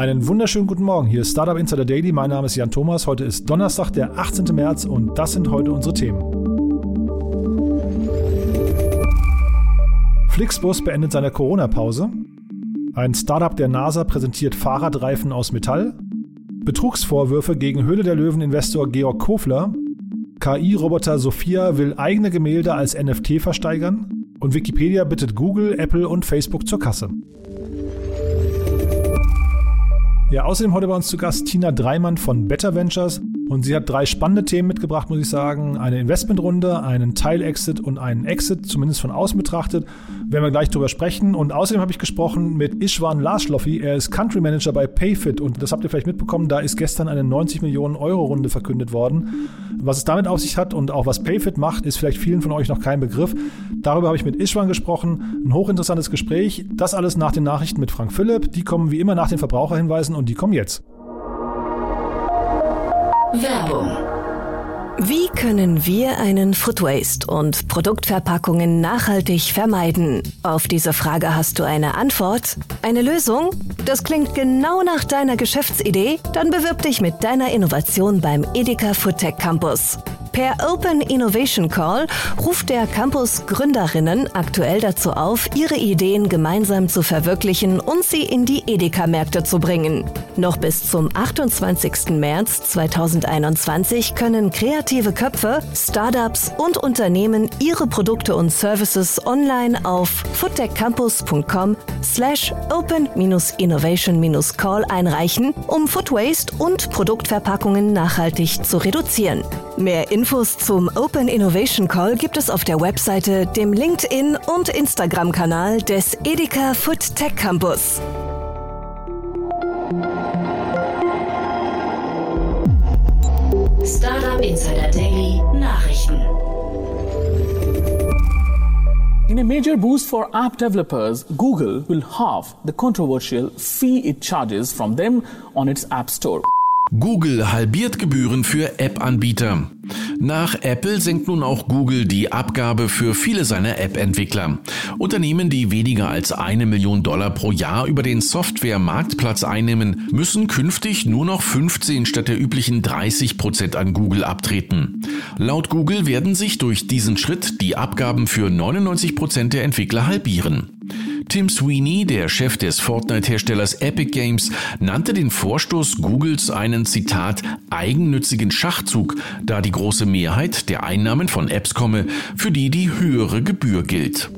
[0.00, 1.08] Einen wunderschönen guten Morgen.
[1.08, 2.10] Hier ist Startup Insider Daily.
[2.10, 3.06] Mein Name ist Jan Thomas.
[3.06, 4.46] Heute ist Donnerstag, der 18.
[4.54, 6.22] März und das sind heute unsere Themen.
[10.30, 12.08] Flixbus beendet seine Corona-Pause.
[12.94, 15.92] Ein Startup der NASA präsentiert Fahrradreifen aus Metall.
[16.64, 19.74] Betrugsvorwürfe gegen Höhle der Löwen-Investor Georg Kofler.
[20.40, 24.08] KI-Roboter Sophia will eigene Gemälde als NFT versteigern.
[24.40, 27.10] Und Wikipedia bittet Google, Apple und Facebook zur Kasse.
[30.30, 33.20] Ja, außerdem heute bei uns zu Gast Tina Dreimann von Better Ventures.
[33.50, 35.76] Und sie hat drei spannende Themen mitgebracht, muss ich sagen.
[35.76, 39.86] Eine Investmentrunde, einen Teil-Exit und einen Exit, zumindest von außen betrachtet.
[40.28, 41.34] Werden wir gleich drüber sprechen.
[41.34, 43.80] Und außerdem habe ich gesprochen mit Ishwan Larschloffi.
[43.80, 45.40] Er ist Country Manager bei Payfit.
[45.40, 48.92] Und das habt ihr vielleicht mitbekommen, da ist gestern eine 90 Millionen Euro Runde verkündet
[48.92, 49.48] worden.
[49.82, 52.52] Was es damit auf sich hat und auch was Payfit macht, ist vielleicht vielen von
[52.52, 53.34] euch noch kein Begriff.
[53.82, 55.42] Darüber habe ich mit Ishwan gesprochen.
[55.44, 56.66] Ein hochinteressantes Gespräch.
[56.72, 58.52] Das alles nach den Nachrichten mit Frank Philipp.
[58.52, 60.84] Die kommen wie immer nach den Verbraucherhinweisen und die kommen jetzt.
[63.32, 64.10] Werbung
[65.02, 70.22] wie können wir einen Food Waste und Produktverpackungen nachhaltig vermeiden?
[70.42, 72.58] Auf diese Frage hast du eine Antwort?
[72.82, 73.48] Eine Lösung?
[73.86, 76.18] Das klingt genau nach deiner Geschäftsidee?
[76.34, 79.96] Dann bewirb dich mit deiner Innovation beim Edeka Foodtech Campus.
[80.32, 82.06] Per Open Innovation Call
[82.40, 88.44] ruft der Campus Gründerinnen aktuell dazu auf, ihre Ideen gemeinsam zu verwirklichen und sie in
[88.44, 90.04] die Edeka-Märkte zu bringen.
[90.36, 92.10] Noch bis zum 28.
[92.10, 101.76] März 2021 können kreative Köpfe, Startups und Unternehmen ihre Produkte und Services online auf foodtechcampus.com
[102.02, 109.42] slash open-innovation-call einreichen, um Food Waste und Produktverpackungen nachhaltig zu reduzieren.
[109.80, 115.80] Mehr Infos zum Open Innovation Call gibt es auf der Webseite, dem LinkedIn- und Instagram-Kanal
[115.80, 117.98] des Edeka Food Tech Campus.
[123.82, 126.20] Startup Insider Daily Nachrichten.
[129.28, 134.70] In a major boost for app developers, Google will halve the controversial fee it charges
[134.70, 135.22] from them
[135.54, 136.42] on its App Store.
[136.98, 139.70] Google halbiert Gebühren für App-Anbieter.
[140.18, 144.58] Nach Apple senkt nun auch Google die Abgabe für viele seiner App-Entwickler.
[144.98, 151.06] Unternehmen, die weniger als eine Million Dollar pro Jahr über den Software-Marktplatz einnehmen, müssen künftig
[151.06, 155.02] nur noch 15 statt der üblichen 30 Prozent an Google abtreten.
[155.38, 160.80] Laut Google werden sich durch diesen Schritt die Abgaben für 99 Prozent der Entwickler halbieren.
[161.30, 168.50] Tim Sweeney, der Chef des Fortnite-Herstellers Epic Games, nannte den Vorstoß Googles einen Zitat eigennützigen
[168.50, 173.84] Schachzug, da die große Mehrheit der Einnahmen von Apps komme, für die die höhere Gebühr
[173.84, 174.28] gilt.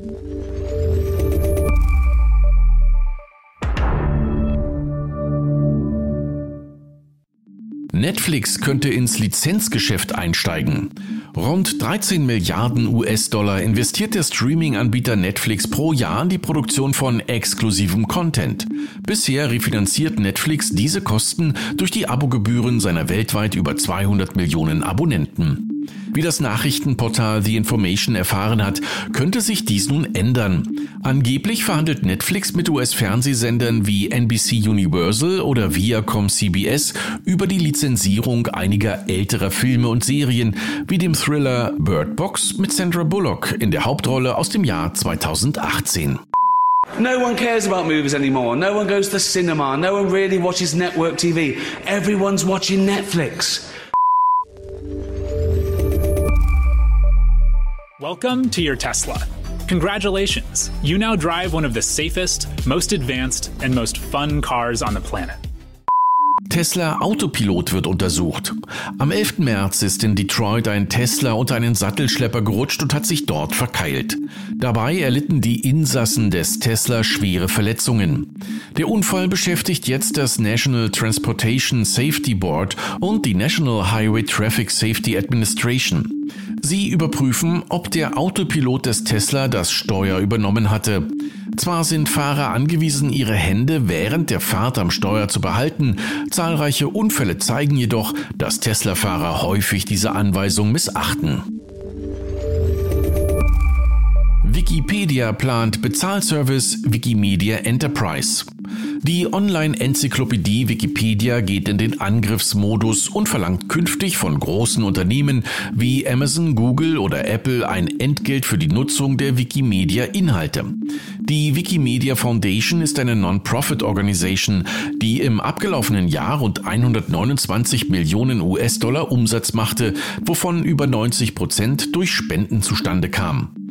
[7.95, 10.91] Netflix könnte ins Lizenzgeschäft einsteigen.
[11.35, 18.07] Rund 13 Milliarden US-Dollar investiert der Streaming-Anbieter Netflix pro Jahr in die Produktion von exklusivem
[18.07, 18.67] Content.
[19.07, 25.72] Bisher refinanziert Netflix diese Kosten durch die Abogebühren seiner weltweit über 200 Millionen Abonnenten.
[26.13, 28.81] Wie das Nachrichtenportal The Information erfahren hat,
[29.13, 30.89] könnte sich dies nun ändern.
[31.03, 36.95] Angeblich verhandelt Netflix mit US-Fernsehsendern wie NBC Universal oder Viacom CBS
[37.25, 40.57] über die Lizenzierung einiger älterer Filme und Serien,
[40.87, 46.19] wie dem Thriller Bird Box mit Sandra Bullock in der Hauptrolle aus dem Jahr 2018.
[46.99, 48.55] No one cares about movies anymore.
[48.55, 49.77] No one goes to the cinema.
[49.77, 51.57] No one really watches network TV.
[51.87, 53.73] Everyone's watching Netflix.
[58.03, 59.29] Welcome to your Tesla.
[59.69, 64.95] Congratulations, you now drive one of the safest, most advanced, and most fun cars on
[64.95, 65.37] the planet.
[66.49, 68.53] Tesla Autopilot wird untersucht.
[68.99, 69.39] Am 11.
[69.39, 74.19] März ist in Detroit ein Tesla unter einen Sattelschlepper gerutscht und hat sich dort verkeilt.
[74.53, 78.35] Dabei erlitten die Insassen des Tesla schwere Verletzungen.
[78.77, 85.17] Der Unfall beschäftigt jetzt das National Transportation Safety Board und die National Highway Traffic Safety
[85.17, 86.29] Administration.
[86.63, 91.09] Sie überprüfen, ob der Autopilot des Tesla das Steuer übernommen hatte.
[91.57, 95.97] Zwar sind Fahrer angewiesen, ihre Hände während der Fahrt am Steuer zu behalten,
[96.31, 101.52] zahlreiche Unfälle zeigen jedoch, dass Tesla-Fahrer häufig diese Anweisung missachten.
[104.55, 108.45] Wikipedia plant Bezahlservice Wikimedia Enterprise.
[109.01, 116.55] Die Online-Enzyklopädie Wikipedia geht in den Angriffsmodus und verlangt künftig von großen Unternehmen wie Amazon,
[116.55, 120.67] Google oder Apple ein Entgelt für die Nutzung der Wikimedia-Inhalte.
[121.21, 124.65] Die Wikimedia Foundation ist eine Non-Profit-Organisation,
[125.01, 132.13] die im abgelaufenen Jahr rund 129 Millionen US-Dollar Umsatz machte, wovon über 90 Prozent durch
[132.13, 133.62] Spenden zustande kamen.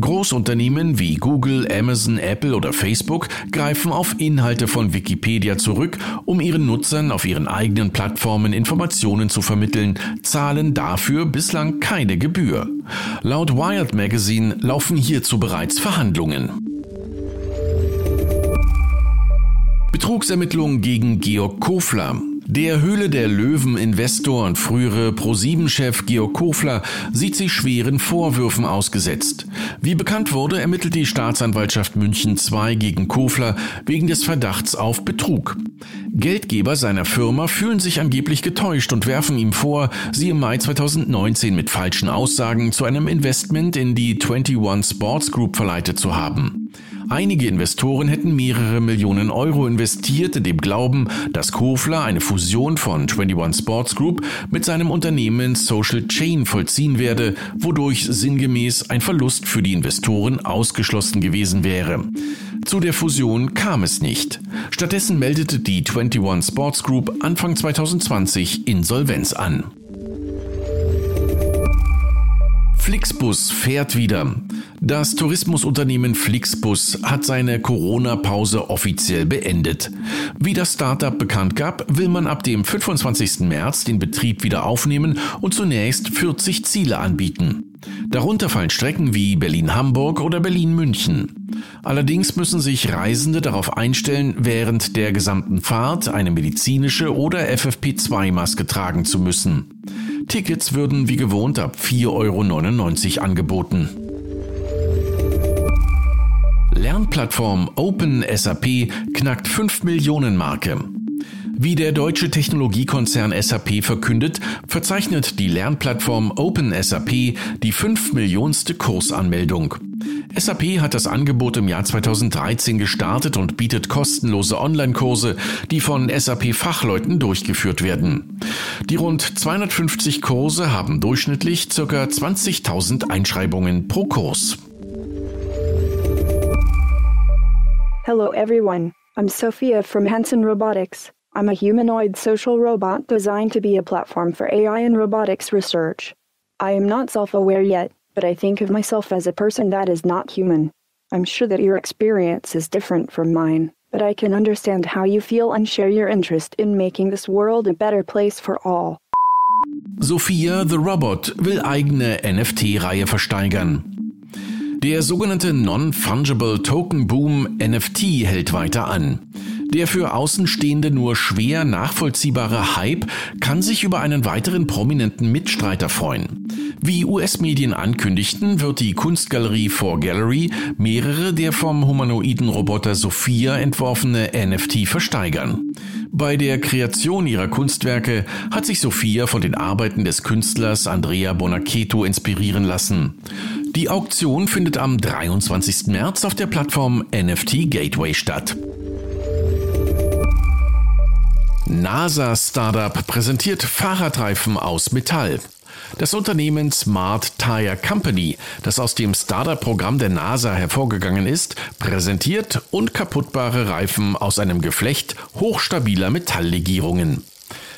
[0.00, 6.66] Großunternehmen wie Google, Amazon, Apple oder Facebook greifen auf Inhalte von Wikipedia zurück, um ihren
[6.66, 12.68] Nutzern auf ihren eigenen Plattformen Informationen zu vermitteln, zahlen dafür bislang keine Gebühr.
[13.22, 16.66] Laut Wired Magazine laufen hierzu bereits Verhandlungen.
[19.92, 22.20] Betrugsermittlungen gegen Georg Kofler.
[22.50, 26.82] Der Höhle der Löwen-Investor und frühere ProSieben-Chef Georg Kofler
[27.12, 29.46] sieht sich schweren Vorwürfen ausgesetzt.
[29.80, 33.54] Wie bekannt wurde, ermittelt die Staatsanwaltschaft München II gegen Kofler
[33.86, 35.58] wegen des Verdachts auf Betrug.
[36.12, 41.54] Geldgeber seiner Firma fühlen sich angeblich getäuscht und werfen ihm vor, sie im Mai 2019
[41.54, 46.72] mit falschen Aussagen zu einem Investment in die 21 Sports Group verleitet zu haben.
[47.10, 53.08] Einige Investoren hätten mehrere Millionen Euro investiert in dem Glauben, dass Kofler eine Fusion von
[53.10, 59.60] 21 Sports Group mit seinem Unternehmen Social Chain vollziehen werde, wodurch sinngemäß ein Verlust für
[59.60, 62.04] die Investoren ausgeschlossen gewesen wäre.
[62.64, 64.40] Zu der Fusion kam es nicht.
[64.70, 69.64] Stattdessen meldete die 21 Sports Group Anfang 2020 Insolvenz an.
[72.90, 74.34] Flixbus fährt wieder.
[74.80, 79.92] Das Tourismusunternehmen Flixbus hat seine Corona-Pause offiziell beendet.
[80.40, 83.42] Wie das Startup bekannt gab, will man ab dem 25.
[83.42, 87.76] März den Betrieb wieder aufnehmen und zunächst 40 Ziele anbieten.
[88.08, 91.62] Darunter fallen Strecken wie Berlin-Hamburg oder Berlin-München.
[91.84, 99.04] Allerdings müssen sich Reisende darauf einstellen, während der gesamten Fahrt eine medizinische oder FFP2-Maske tragen
[99.04, 99.80] zu müssen.
[100.30, 103.88] Tickets würden wie gewohnt ab 4,99 Euro angeboten.
[106.72, 110.84] Lernplattform OpenSAP knackt 5 Millionen Marke.
[111.58, 114.38] Wie der deutsche Technologiekonzern SAP verkündet,
[114.68, 117.10] verzeichnet die Lernplattform OpenSAP
[117.60, 119.89] die 5 Millionste Kursanmeldung.
[120.36, 125.36] SAP hat das Angebot im Jahr 2013 gestartet und bietet kostenlose Online-Kurse,
[125.70, 128.40] die von SAP-Fachleuten durchgeführt werden.
[128.84, 131.82] Die rund 250 Kurse haben durchschnittlich ca.
[131.82, 134.56] 20.000 Einschreibungen pro Kurs.
[138.04, 141.12] Hello everyone, I'm Sophia from Hanson Robotics.
[141.34, 146.14] I'm a humanoid social robot designed to be a platform for AI and robotics research.
[146.58, 150.04] I am not self-aware yet, but I think of myself as a person that is
[150.04, 150.72] not human.
[151.10, 155.22] I'm sure that your experience is different from mine, but I can understand how you
[155.22, 158.98] feel and share your interest in making this world a better place for all.
[160.02, 163.84] Sophia the Robot will eigene NFT-Reihe versteigern.
[164.80, 169.32] Der sogenannte Non-Fungible Token Boom NFT hält weiter an.
[169.72, 173.06] Der für Außenstehende nur schwer nachvollziehbare Hype
[173.40, 176.48] kann sich über einen weiteren prominenten Mitstreiter freuen.
[176.80, 184.88] Wie US-Medien ankündigten, wird die Kunstgalerie 4Gallery mehrere der vom humanoiden Roboter Sophia entworfene NFT
[184.88, 185.72] versteigern.
[186.10, 192.04] Bei der Kreation ihrer Kunstwerke hat sich Sophia von den Arbeiten des Künstlers Andrea Bonaceto
[192.04, 193.14] inspirieren lassen.
[193.76, 195.86] Die Auktion findet am 23.
[195.86, 198.56] März auf der Plattform NFT Gateway statt.
[201.70, 205.40] NASA-Startup präsentiert Fahrradreifen aus Metall.
[205.98, 213.68] Das Unternehmen Smart Tire Company, das aus dem Startup-Programm der NASA hervorgegangen ist, präsentiert unkaputtbare
[213.68, 217.22] Reifen aus einem Geflecht hochstabiler Metalllegierungen.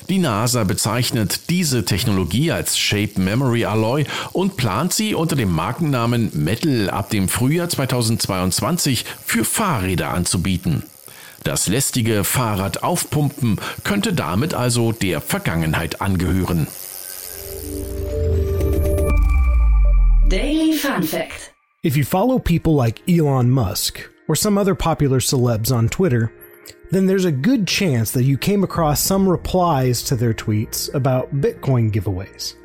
[0.09, 6.31] Die NASA bezeichnet diese Technologie als Shape Memory Alloy und plant sie unter dem Markennamen
[6.33, 10.83] Metal ab dem Frühjahr 2022 für Fahrräder anzubieten.
[11.43, 16.67] Das lästige Fahrrad aufpumpen könnte damit also der Vergangenheit angehören.
[20.29, 25.69] Daily Fun Fact If you follow people like Elon Musk or some other popular celebs
[25.69, 26.31] on Twitter,
[26.91, 31.35] then there's a good chance that you came across some replies to their tweets about
[31.35, 32.55] Bitcoin giveaways.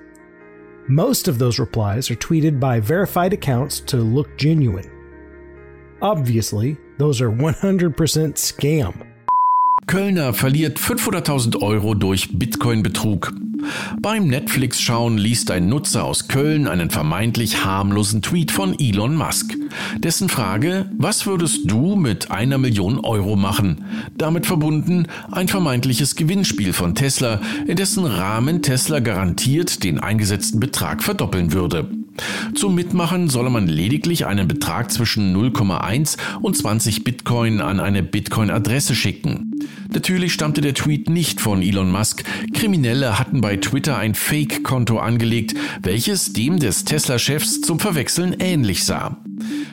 [0.87, 4.98] Most of those replies are tweeted by verified accounts to look genuine.
[6.00, 8.95] Obviously, those are 100% Scam.
[9.88, 13.33] Kölner verliert 500.000 Euro durch Bitcoin-Betrug.
[14.00, 19.57] Beim Netflix-Schauen liest ein Nutzer aus Köln einen vermeintlich harmlosen Tweet von Elon Musk.
[19.97, 23.85] Dessen Frage, was würdest du mit einer Million Euro machen?
[24.17, 31.02] Damit verbunden ein vermeintliches Gewinnspiel von Tesla, in dessen Rahmen Tesla garantiert den eingesetzten Betrag
[31.02, 31.88] verdoppeln würde.
[32.54, 38.94] Zum Mitmachen solle man lediglich einen Betrag zwischen 0,1 und 20 Bitcoin an eine Bitcoin-Adresse
[38.94, 39.52] schicken.
[39.92, 42.25] Natürlich stammte der Tweet nicht von Elon Musk.
[42.52, 49.16] Kriminelle hatten bei Twitter ein Fake-Konto angelegt, welches dem des Tesla-Chefs zum Verwechseln ähnlich sah.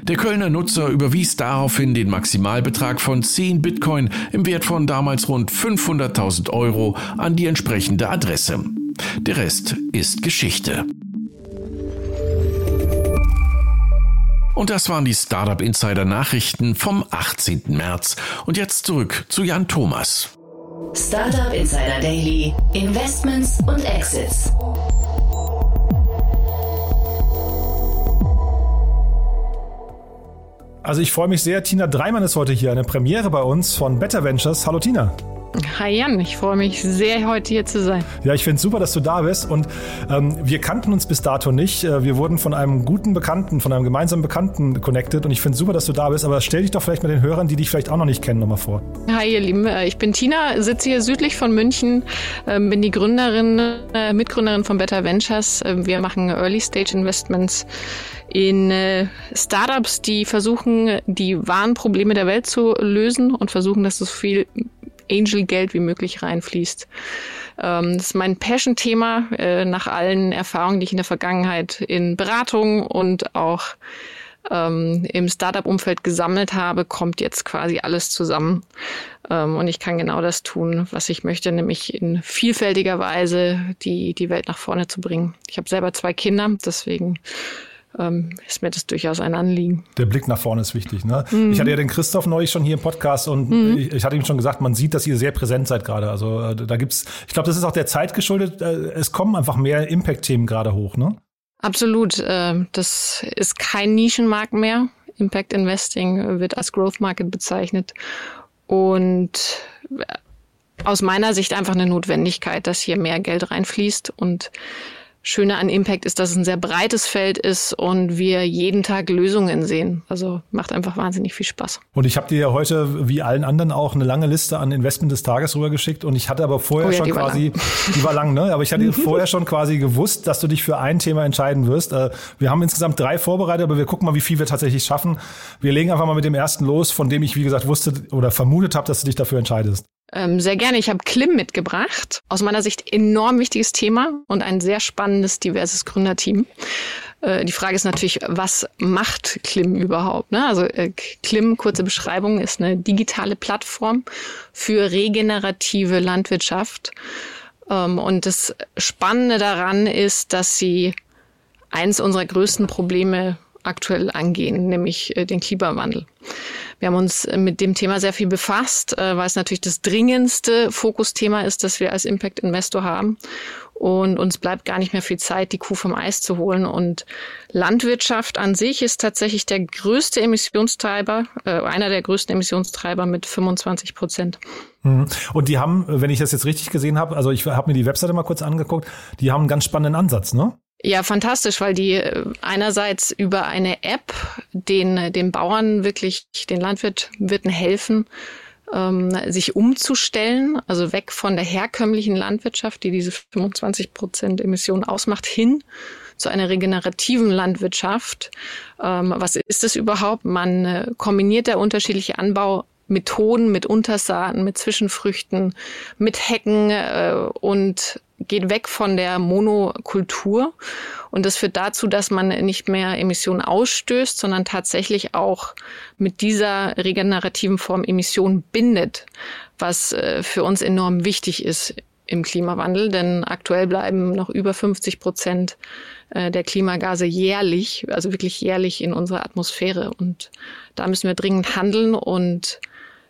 [0.03, 5.51] Der Kölner Nutzer überwies daraufhin den Maximalbetrag von 10 Bitcoin im Wert von damals rund
[5.51, 8.63] 500.000 Euro an die entsprechende Adresse.
[9.19, 10.85] Der Rest ist Geschichte.
[14.55, 17.63] Und das waren die Startup Insider Nachrichten vom 18.
[17.67, 18.15] März.
[18.45, 20.29] Und jetzt zurück zu Jan Thomas.
[20.93, 24.53] Startup Insider Daily, Investments und Exits.
[30.83, 33.99] Also ich freue mich sehr, Tina Dreimann ist heute hier, eine Premiere bei uns von
[33.99, 34.65] Better Ventures.
[34.65, 35.11] Hallo Tina.
[35.79, 38.03] Hi Jan, ich freue mich sehr, heute hier zu sein.
[38.23, 39.49] Ja, ich finde es super, dass du da bist.
[39.49, 39.67] Und
[40.09, 41.83] ähm, wir kannten uns bis dato nicht.
[41.83, 45.25] Äh, wir wurden von einem guten Bekannten, von einem gemeinsamen Bekannten connected.
[45.25, 46.25] Und ich finde es super, dass du da bist.
[46.25, 48.39] Aber stell dich doch vielleicht mit den Hörern, die dich vielleicht auch noch nicht kennen,
[48.39, 48.81] nochmal vor.
[49.09, 52.03] Hi ihr Lieben, äh, ich bin Tina, sitze hier südlich von München,
[52.47, 53.59] ähm, bin die Gründerin,
[53.93, 55.61] äh, Mitgründerin von Better Ventures.
[55.65, 57.65] Ähm, wir machen Early Stage Investments
[58.33, 58.73] in
[59.33, 64.45] Startups, die versuchen, die wahren Probleme der Welt zu lösen und versuchen, dass so viel
[65.09, 66.87] Angel-Geld wie möglich reinfließt.
[67.61, 72.17] Ähm, das ist mein Passion-Thema äh, nach allen Erfahrungen, die ich in der Vergangenheit in
[72.17, 73.75] Beratung und auch
[74.51, 78.63] ähm, im Startup-Umfeld gesammelt habe, kommt jetzt quasi alles zusammen.
[79.29, 84.13] Ähm, und ich kann genau das tun, was ich möchte, nämlich in vielfältiger Weise die,
[84.13, 85.33] die Welt nach vorne zu bringen.
[85.49, 87.19] Ich habe selber zwei Kinder, deswegen
[87.97, 89.83] ähm, ist mir das durchaus ein Anliegen.
[89.97, 91.05] Der Blick nach vorne ist wichtig.
[91.05, 91.23] Ne?
[91.31, 91.51] Mhm.
[91.51, 93.77] Ich hatte ja den Christoph neulich schon hier im Podcast und mhm.
[93.77, 96.09] ich, ich, hatte ihm schon gesagt, man sieht, dass ihr sehr präsent seid gerade.
[96.09, 98.61] Also äh, da gibt's, ich glaube, das ist auch der Zeit geschuldet.
[98.61, 101.15] Äh, es kommen einfach mehr Impact-Themen gerade hoch, ne?
[101.59, 102.19] Absolut.
[102.19, 104.87] Äh, das ist kein Nischenmarkt mehr.
[105.17, 107.93] Impact Investing wird als Growth Market bezeichnet.
[108.67, 109.61] Und
[110.83, 114.51] aus meiner Sicht einfach eine Notwendigkeit, dass hier mehr Geld reinfließt und
[115.27, 119.09] Schöne an Impact ist, dass es ein sehr breites Feld ist und wir jeden Tag
[119.09, 120.03] Lösungen sehen.
[120.07, 121.79] Also macht einfach wahnsinnig viel Spaß.
[121.95, 125.11] Und ich habe dir ja heute, wie allen anderen, auch eine lange Liste an Investment
[125.11, 127.51] des Tages rübergeschickt und ich hatte aber vorher oh ja, schon die quasi,
[127.95, 128.53] die war lang, ne?
[128.53, 131.91] Aber ich hatte vorher schon quasi gewusst, dass du dich für ein Thema entscheiden wirst.
[131.91, 135.17] Äh, wir haben insgesamt drei vorbereitet, aber wir gucken mal, wie viel wir tatsächlich schaffen.
[135.59, 138.29] Wir legen einfach mal mit dem ersten los, von dem ich, wie gesagt, wusste oder
[138.29, 139.85] vermutet habe, dass du dich dafür entscheidest.
[140.15, 140.77] Ähm, sehr gerne.
[140.77, 142.23] Ich habe Klim mitgebracht.
[142.29, 146.47] Aus meiner Sicht enorm wichtiges Thema und ein sehr spannendes, diverses Gründerteam.
[147.19, 150.31] Äh, die Frage ist natürlich, was macht Klim überhaupt?
[150.31, 150.47] Ne?
[150.47, 150.91] Also äh,
[151.21, 154.05] Klim, kurze Beschreibung, ist eine digitale Plattform
[154.53, 156.91] für regenerative Landwirtschaft.
[157.69, 160.95] Ähm, und das Spannende daran ist, dass sie
[161.71, 166.05] eins unserer größten Probleme aktuell angehen, nämlich äh, den Klimawandel.
[166.79, 170.71] Wir haben uns mit dem Thema sehr viel befasst, äh, weil es natürlich das dringendste
[170.71, 173.17] Fokusthema ist, das wir als Impact Investor haben.
[173.73, 176.65] Und uns bleibt gar nicht mehr viel Zeit, die Kuh vom Eis zu holen.
[176.65, 177.05] Und
[177.51, 183.93] Landwirtschaft an sich ist tatsächlich der größte Emissionstreiber, äh, einer der größten Emissionstreiber mit 25
[183.93, 184.39] Prozent.
[184.83, 185.07] Mhm.
[185.33, 187.85] Und die haben, wenn ich das jetzt richtig gesehen habe, also ich habe mir die
[187.85, 188.87] Webseite mal kurz angeguckt,
[189.19, 190.57] die haben einen ganz spannenden Ansatz, ne?
[190.85, 194.13] Ja, fantastisch, weil die äh, einerseits über eine App
[194.53, 198.05] den, den Bauern wirklich, den Landwirten helfen,
[198.71, 205.25] ähm, sich umzustellen, also weg von der herkömmlichen Landwirtschaft, die diese 25 Prozent Emissionen ausmacht,
[205.25, 205.63] hin
[206.17, 208.29] zu einer regenerativen Landwirtschaft.
[208.79, 210.23] Ähm, was ist es überhaupt?
[210.23, 215.55] Man äh, kombiniert der unterschiedliche Anbau Methoden mit Untersaaten, mit Zwischenfrüchten,
[215.97, 220.53] mit Hecken äh, und geht weg von der Monokultur.
[221.11, 225.55] Und das führt dazu, dass man nicht mehr Emissionen ausstößt, sondern tatsächlich auch
[225.97, 229.05] mit dieser regenerativen Form Emissionen bindet,
[229.59, 231.75] was äh, für uns enorm wichtig ist
[232.07, 235.57] im Klimawandel, denn aktuell bleiben noch über 50 Prozent
[236.11, 239.91] äh, der Klimagase jährlich, also wirklich jährlich in unserer Atmosphäre.
[239.97, 240.31] Und
[240.75, 242.59] da müssen wir dringend handeln und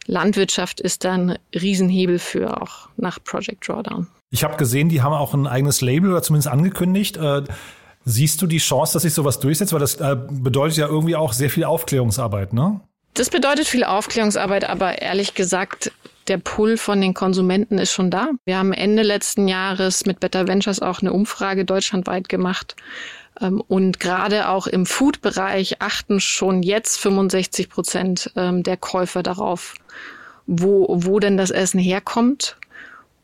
[0.08, 4.08] Landwirtschaft ist dann Riesenhebel für auch nach Project Drawdown.
[4.32, 7.18] Ich habe gesehen, die haben auch ein eigenes Label oder zumindest angekündigt.
[7.18, 7.44] Äh,
[8.04, 9.74] siehst du die Chance, dass sich sowas durchsetzt?
[9.74, 12.82] Weil das äh, bedeutet ja irgendwie auch sehr viel Aufklärungsarbeit, ne?
[13.14, 15.94] Das bedeutet viel Aufklärungsarbeit, aber ehrlich gesagt
[16.28, 18.30] der Pull von den Konsumenten ist schon da.
[18.46, 22.76] Wir haben Ende letzten Jahres mit Better Ventures auch eine Umfrage deutschlandweit gemacht.
[23.40, 29.76] Ähm, und gerade auch im Food-Bereich achten schon jetzt 65 Prozent ähm, der Käufer darauf,
[30.48, 32.58] wo, wo denn das Essen herkommt.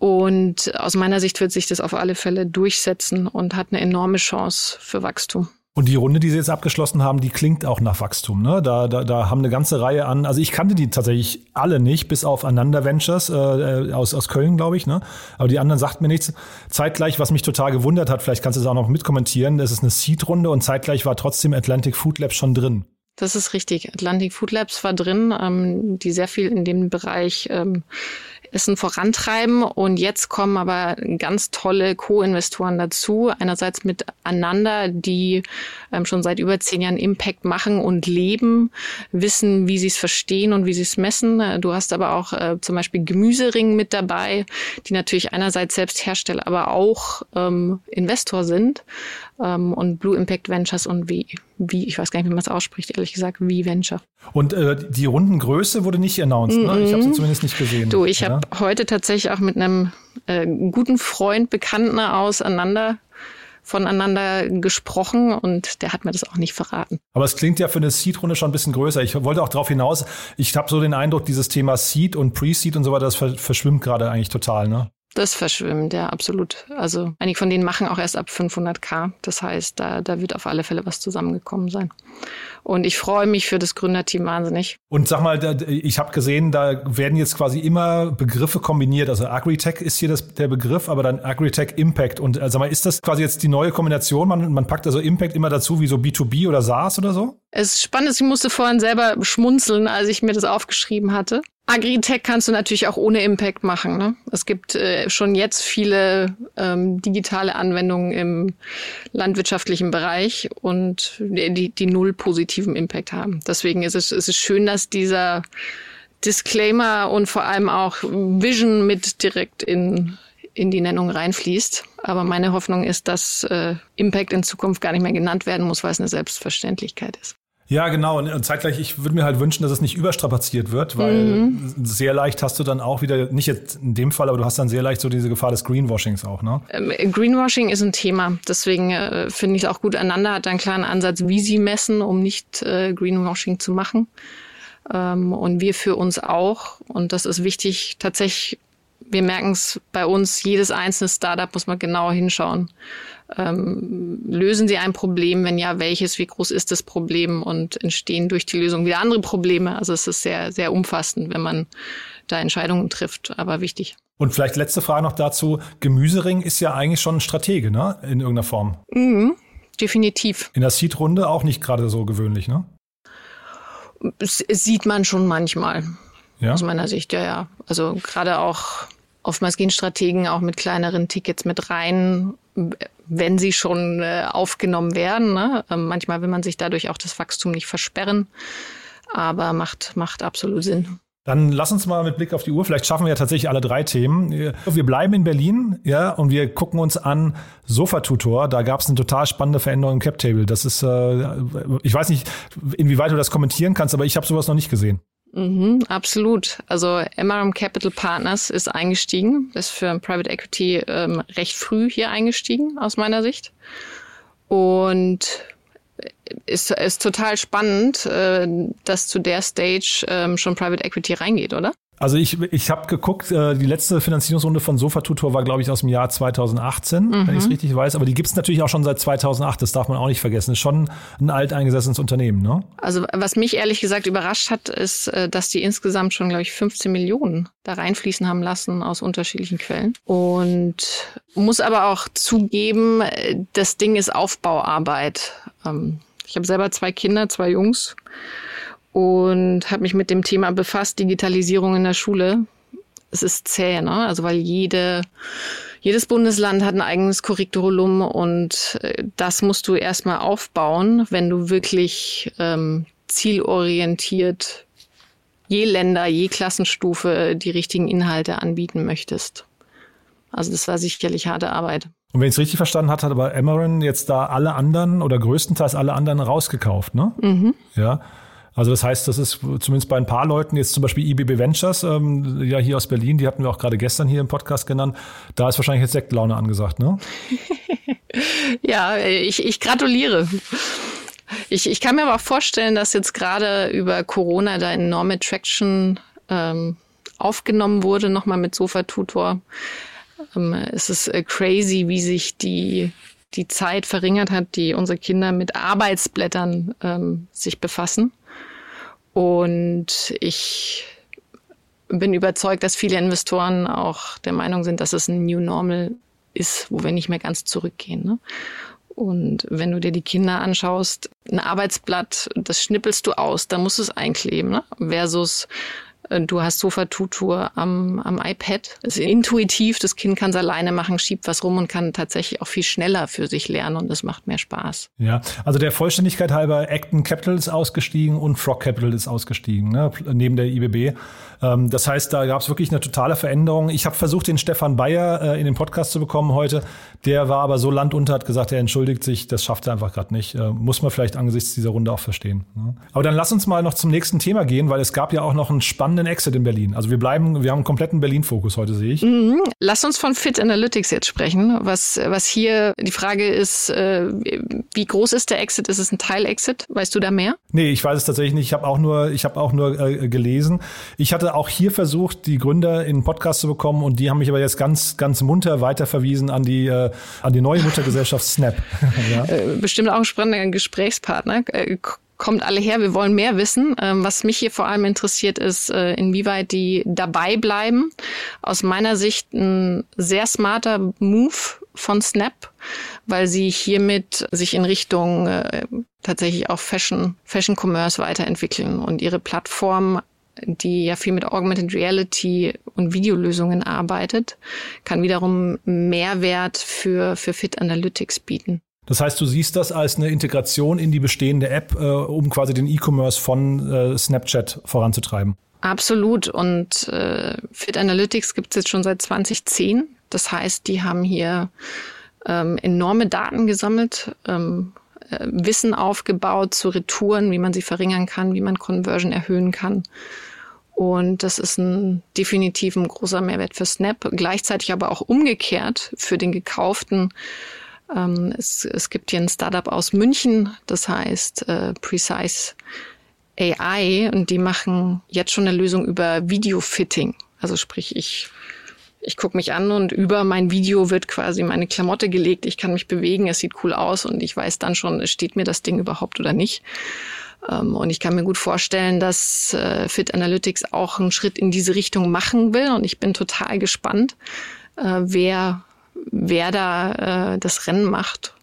[0.02, 4.18] Und aus meiner Sicht wird sich das auf alle Fälle durchsetzen und hat eine enorme
[4.18, 5.48] Chance für Wachstum.
[5.76, 8.42] Und die Runde, die Sie jetzt abgeschlossen haben, die klingt auch nach Wachstum.
[8.42, 8.64] Ne?
[8.64, 12.08] Da, da, da haben eine ganze Reihe an, also ich kannte die tatsächlich alle nicht,
[12.08, 14.88] bis auf Ananda Ventures äh, äh aus, aus Köln, glaube ich.
[14.88, 15.02] Ne?
[15.38, 16.34] Aber die anderen sagt mir nichts.
[16.72, 19.84] Zeitgleich, was mich total gewundert hat, vielleicht kannst du es auch noch mitkommentieren, das ist
[19.84, 22.86] eine Seed-Runde und zeitgleich war trotzdem Atlantic Food Lab schon drin.
[23.18, 23.94] Das ist richtig.
[23.94, 27.84] Atlantic Food Labs war drin, ähm, die sehr viel in dem Bereich ähm,
[28.52, 29.64] Essen vorantreiben.
[29.64, 33.32] Und jetzt kommen aber ganz tolle Co-Investoren dazu.
[33.40, 35.44] Einerseits mit Ananda, die
[35.92, 38.72] ähm, schon seit über zehn Jahren Impact machen und leben,
[39.12, 41.62] wissen, wie sie es verstehen und wie sie es messen.
[41.62, 44.46] Du hast aber auch äh, zum Beispiel Gemüsering mit dabei,
[44.88, 48.84] die natürlich einerseits selbst Hersteller, aber auch ähm, Investor sind
[49.42, 52.48] ähm, und Blue Impact Ventures und wie, wie, ich weiß gar nicht, wie man es
[52.48, 54.02] ausspricht, ehrlich gesagt, wie Venture.
[54.34, 56.76] Und äh, die Rundengröße wurde nicht announced, mm -mm.
[56.76, 56.84] ne?
[56.86, 57.14] Ich habe sie mhm.
[57.14, 57.90] zumindest nicht gesehen.
[57.90, 58.31] Du, ich ja?
[58.36, 59.92] Habe heute tatsächlich auch mit einem
[60.26, 62.98] äh, guten Freund, Bekannten auseinander
[63.64, 67.00] voneinander gesprochen und der hat mir das auch nicht verraten.
[67.14, 69.02] Aber es klingt ja für eine Seed-Runde schon ein bisschen größer.
[69.02, 70.06] Ich wollte auch darauf hinaus,
[70.38, 73.82] ich habe so den Eindruck, dieses Thema Seed und Pre-Seed und so weiter, das verschwimmt
[73.82, 74.92] gerade eigentlich total, ne?
[75.14, 76.66] Das verschwimmt, ja, absolut.
[76.78, 79.12] Also einige von denen machen auch erst ab 500k.
[79.22, 81.92] Das heißt, da, da wird auf alle Fälle was zusammengekommen sein.
[82.64, 84.78] Und ich freue mich für das Gründerteam wahnsinnig.
[84.90, 89.10] Und sag mal, ich habe gesehen, da werden jetzt quasi immer Begriffe kombiniert.
[89.10, 92.22] Also Agritech ist hier das, der Begriff, aber dann Agritech Impact.
[92.22, 94.30] Und äh, sag mal, ist das quasi jetzt die neue Kombination?
[94.30, 97.40] Man, man packt also Impact immer dazu, wie so B2B oder SaaS oder so?
[97.50, 101.42] Es ist spannend, ich musste vorhin selber schmunzeln, als ich mir das aufgeschrieben hatte.
[101.68, 103.98] Agritech kannst du natürlich auch ohne Impact machen.
[103.98, 104.16] Ne?
[104.32, 108.54] Es gibt äh, schon jetzt viele ähm, digitale Anwendungen im
[109.14, 113.40] landwirtschaftlichen Bereich und die, die null positiven Impact haben.
[113.48, 115.44] Deswegen ist es, ist es schön, dass dieser
[116.26, 120.18] Disclaimer und vor allem auch Vision mit direkt in,
[120.54, 121.86] in die Nennung reinfließt.
[122.04, 125.84] Aber meine Hoffnung ist, dass äh, Impact in Zukunft gar nicht mehr genannt werden muss,
[125.84, 127.36] weil es eine Selbstverständlichkeit ist.
[127.72, 128.18] Ja, genau.
[128.18, 131.74] Und zeitgleich, ich würde mir halt wünschen, dass es nicht überstrapaziert wird, weil mhm.
[131.82, 134.60] sehr leicht hast du dann auch wieder, nicht jetzt in dem Fall, aber du hast
[134.60, 136.60] dann sehr leicht so diese Gefahr des Greenwashings auch, ne?
[136.72, 138.38] Ähm, Greenwashing ist ein Thema.
[138.46, 139.96] Deswegen äh, finde ich es auch gut.
[139.96, 144.08] Einander hat einen klaren Ansatz, wie sie messen, um nicht äh, Greenwashing zu machen.
[144.94, 146.82] Ähm, und wir für uns auch.
[146.90, 148.60] Und das ist wichtig, tatsächlich
[149.12, 152.70] wir merken es bei uns, jedes einzelne Startup muss man genau hinschauen.
[153.38, 155.44] Ähm, lösen sie ein Problem?
[155.44, 156.18] Wenn ja, welches?
[156.18, 157.44] Wie groß ist das Problem?
[157.44, 159.78] Und entstehen durch die Lösung wieder andere Probleme?
[159.78, 161.68] Also es ist sehr, sehr umfassend, wenn man
[162.28, 163.96] da Entscheidungen trifft, aber wichtig.
[164.18, 165.60] Und vielleicht letzte Frage noch dazu.
[165.80, 167.98] Gemüsering ist ja eigentlich schon ein Stratege, ne?
[168.04, 168.78] In irgendeiner Form.
[168.92, 169.36] Mhm,
[169.80, 170.52] definitiv.
[170.54, 172.66] In der Seed-Runde auch nicht gerade so gewöhnlich, ne?
[174.20, 175.84] Es sieht man schon manchmal.
[176.40, 176.54] Ja?
[176.54, 177.48] Aus meiner Sicht, ja, ja.
[177.68, 178.88] Also gerade auch
[179.24, 182.34] oftmals gehen Strategen auch mit kleineren Tickets mit rein,
[183.08, 185.34] wenn sie schon äh, aufgenommen werden.
[185.34, 185.66] Ne?
[185.70, 188.28] Ähm, manchmal will man sich dadurch auch das Wachstum nicht versperren,
[189.14, 191.00] aber macht, macht absolut Sinn.
[191.24, 193.62] Dann lass uns mal mit Blick auf die Uhr, vielleicht schaffen wir ja tatsächlich alle
[193.62, 194.32] drei Themen.
[194.66, 197.36] Wir bleiben in Berlin, ja, und wir gucken uns an
[197.68, 198.48] Sofa-Tutor.
[198.48, 200.48] Da gab es eine total spannende Veränderung im Cap-Table.
[200.48, 201.36] Das ist, äh,
[201.84, 202.28] ich weiß nicht,
[202.76, 205.00] inwieweit du das kommentieren kannst, aber ich habe sowas noch nicht gesehen.
[205.34, 206.58] Mhm, absolut.
[206.68, 212.78] Also MRM Capital Partners ist eingestiegen, ist für Private Equity ähm, recht früh hier eingestiegen
[212.78, 213.54] aus meiner Sicht
[214.50, 215.46] und
[216.46, 218.48] ist, ist total spannend, äh,
[218.84, 221.74] dass zu der Stage ähm, schon Private Equity reingeht, oder?
[222.02, 225.70] Also ich, ich habe geguckt, äh, die letzte Finanzierungsrunde von Sofa Tutor war, glaube ich,
[225.70, 227.28] aus dem Jahr 2018, mhm.
[227.28, 227.94] wenn ich es richtig weiß.
[227.94, 230.54] Aber die gibt es natürlich auch schon seit 2008, das darf man auch nicht vergessen.
[230.54, 232.64] Ist schon ein alteingesessenes Unternehmen, ne?
[232.78, 236.52] Also was mich ehrlich gesagt überrascht hat, ist, äh, dass die insgesamt schon, glaube ich,
[236.52, 239.94] 15 Millionen da reinfließen haben lassen aus unterschiedlichen Quellen.
[240.04, 245.34] Und muss aber auch zugeben, äh, das Ding ist Aufbauarbeit.
[245.64, 247.96] Ähm, ich habe selber zwei Kinder, zwei Jungs
[248.94, 252.46] und habe mich mit dem Thema befasst, Digitalisierung in der Schule.
[253.12, 254.08] Es ist zäh, ne?
[254.08, 255.02] Also weil jede,
[255.82, 261.50] jedes Bundesland hat ein eigenes Curriculum und äh, das musst du erstmal aufbauen, wenn du
[261.50, 264.66] wirklich ähm, zielorientiert
[265.52, 269.46] je Länder, je Klassenstufe die richtigen Inhalte anbieten möchtest.
[270.32, 271.90] Also das war sicherlich harte Arbeit.
[272.14, 275.20] Und wenn ich es richtig verstanden hat, hat aber Emeren jetzt da alle anderen oder
[275.20, 277.12] größtenteils alle anderen rausgekauft, ne?
[277.22, 277.54] Mhm.
[277.76, 278.00] Ja.
[278.54, 281.84] Also das heißt, das ist zumindest bei ein paar Leuten, jetzt zum Beispiel IBB Ventures,
[281.84, 284.98] ähm, ja hier aus Berlin, die hatten wir auch gerade gestern hier im Podcast genannt,
[285.36, 286.98] da ist wahrscheinlich jetzt Sektlaune angesagt, ne?
[288.62, 290.28] ja, ich, ich gratuliere.
[291.50, 296.00] Ich, ich kann mir aber auch vorstellen, dass jetzt gerade über Corona da enorme Traction
[296.28, 296.76] ähm,
[297.18, 299.40] aufgenommen wurde, nochmal mit Sofa Tutor.
[300.36, 302.92] Ähm, es ist äh, crazy, wie sich die,
[303.34, 308.12] die Zeit verringert hat, die unsere Kinder mit Arbeitsblättern ähm, sich befassen.
[309.14, 310.86] Und ich
[311.90, 315.92] bin überzeugt, dass viele Investoren auch der Meinung sind, dass es ein New Normal
[316.34, 318.06] ist, wo wir nicht mehr ganz zurückgehen.
[318.06, 318.20] Ne?
[318.96, 323.80] Und wenn du dir die Kinder anschaust, ein Arbeitsblatt, das schnippelst du aus, da musst
[323.80, 324.64] du es einkleben, ne?
[324.78, 325.48] versus
[326.20, 328.78] du hast Sofa-Tutor am, am iPad.
[328.84, 332.42] Es ist intuitiv, das Kind kann es alleine machen, schiebt was rum und kann tatsächlich
[332.42, 334.90] auch viel schneller für sich lernen und es macht mehr Spaß.
[334.98, 339.92] Ja, also der Vollständigkeit halber, Acton Capital ist ausgestiegen und Frog Capital ist ausgestiegen, ne,
[340.14, 340.98] neben der IBB.
[341.42, 343.70] Ähm, das heißt, da gab es wirklich eine totale Veränderung.
[343.70, 346.64] Ich habe versucht, den Stefan Bayer äh, in den Podcast zu bekommen heute.
[347.06, 350.14] Der war aber so landunter, hat gesagt, er entschuldigt sich, das schafft er einfach gerade
[350.14, 350.36] nicht.
[350.36, 352.46] Äh, muss man vielleicht angesichts dieser Runde auch verstehen.
[352.56, 352.76] Ne?
[352.94, 355.34] Aber dann lass uns mal noch zum nächsten Thema gehen, weil es gab ja auch
[355.34, 356.74] noch einen spannenden Exit in Berlin.
[356.76, 359.02] Also wir bleiben, wir haben einen kompletten Berlin-Fokus heute, sehe ich.
[359.02, 359.42] Mhm.
[359.60, 361.58] Lass uns von Fit Analytics jetzt sprechen.
[361.62, 364.08] Was, was hier die Frage ist, äh,
[364.74, 365.68] wie groß ist der Exit?
[365.68, 366.66] Ist es ein Teil-Exit?
[366.70, 367.36] Weißt du da mehr?
[367.52, 368.48] Nee, ich weiß es tatsächlich nicht.
[368.48, 370.60] Ich habe auch nur, ich habe auch nur äh, gelesen.
[370.98, 374.20] Ich hatte auch hier versucht, die Gründer in den Podcast zu bekommen und die haben
[374.20, 378.56] mich aber jetzt ganz, ganz munter weiterverwiesen an die, äh, an die neue Muttergesellschaft Snap.
[379.12, 379.26] ja.
[379.26, 381.78] Äh, bestimmt auch ein spannender Gesprächspartner äh,
[382.22, 383.76] kommt alle her, wir wollen mehr wissen.
[383.82, 387.90] Ähm, was mich hier vor allem interessiert, ist, äh, inwieweit die dabei bleiben.
[388.44, 391.34] Aus meiner Sicht ein sehr smarter Move
[391.74, 392.52] von Snap,
[393.08, 395.66] weil sie hiermit sich in Richtung äh,
[396.04, 400.02] tatsächlich auch Fashion, Fashion Commerce weiterentwickeln und ihre Plattform
[400.44, 404.38] die ja viel mit Augmented Reality und Videolösungen arbeitet,
[404.86, 408.62] kann wiederum Mehrwert für, für Fit Analytics bieten.
[408.86, 412.54] Das heißt, du siehst das als eine Integration in die bestehende App, äh, um quasi
[412.54, 415.38] den E-Commerce von äh, Snapchat voranzutreiben.
[415.62, 416.28] Absolut.
[416.28, 419.88] Und äh, Fit Analytics gibt es jetzt schon seit 2010.
[420.10, 421.50] Das heißt, die haben hier
[422.26, 424.74] ähm, enorme Daten gesammelt, ähm,
[425.12, 429.84] äh, Wissen aufgebaut zu Retouren, wie man sie verringern kann, wie man Conversion erhöhen kann.
[430.74, 434.10] Und das ist ein definitiv ein großer Mehrwert für Snap.
[434.12, 437.14] Gleichzeitig aber auch umgekehrt für den gekauften.
[437.96, 442.54] Ähm, es, es gibt hier ein Startup aus München, das heißt äh, Precise
[443.40, 447.16] AI und die machen jetzt schon eine Lösung über Video-Fitting.
[447.40, 448.30] Also sprich, ich
[449.04, 452.46] ich gucke mich an und über mein Video wird quasi meine Klamotte gelegt.
[452.46, 455.44] Ich kann mich bewegen, es sieht cool aus und ich weiß dann schon, steht mir
[455.44, 456.62] das Ding überhaupt oder nicht.
[457.50, 461.50] Ähm, und ich kann mir gut vorstellen, dass äh, Fit Analytics auch einen Schritt in
[461.50, 462.72] diese Richtung machen will.
[462.72, 464.16] Und ich bin total gespannt,
[464.76, 465.64] äh, wer,
[466.10, 468.36] wer da äh, das Rennen macht.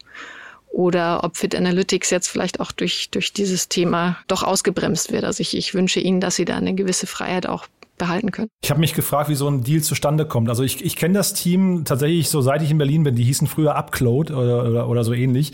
[0.71, 5.25] Oder ob Fit Analytics jetzt vielleicht auch durch, durch dieses Thema doch ausgebremst wird.
[5.25, 7.67] Also ich, ich wünsche Ihnen, dass Sie da eine gewisse Freiheit auch
[7.97, 8.49] behalten können.
[8.63, 10.49] Ich habe mich gefragt, wie so ein Deal zustande kommt.
[10.49, 13.17] Also ich, ich kenne das Team tatsächlich so, seit ich in Berlin bin.
[13.17, 15.53] Die hießen früher Upcloud oder, oder, oder so ähnlich.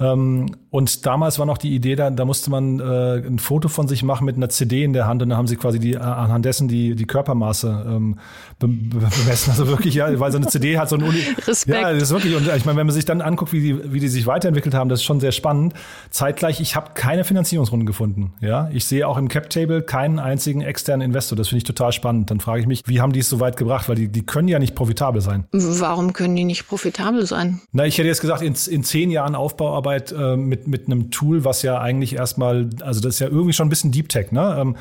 [0.00, 3.86] Ähm, und damals war noch die Idee, da, da musste man äh, ein Foto von
[3.86, 5.98] sich machen mit einer CD in der Hand und dann haben sie quasi die, äh,
[5.98, 8.18] anhand dessen die, die Körpermaße ähm,
[8.58, 9.50] bemessen.
[9.50, 11.80] Also wirklich, ja, weil so eine CD hat so ein Uni Respekt.
[11.80, 14.00] Ja, das ist wirklich, und ich meine, wenn man sich dann anguckt, wie die, wie
[14.00, 15.74] die sich weiterentwickelt haben, das ist schon sehr spannend.
[16.10, 18.34] Zeitgleich, ich habe keine Finanzierungsrunde gefunden.
[18.40, 21.36] Ja, ich sehe auch im Cap-Table keinen einzigen externen Investor.
[21.36, 22.30] Das finde ich total spannend.
[22.30, 23.88] Dann frage ich mich, wie haben die es so weit gebracht?
[23.88, 25.44] Weil die, die können ja nicht profitabel sein.
[25.52, 27.60] Warum können die nicht profitabel sein?
[27.72, 29.34] Na, ich hätte jetzt gesagt, in, in zehn Jahren
[29.84, 33.52] Aufbauarbeit äh, mit, mit einem Tool, was ja eigentlich erstmal, also das ist ja irgendwie
[33.52, 34.56] schon ein bisschen Deep Tech, ne?
[34.58, 34.76] Ähm,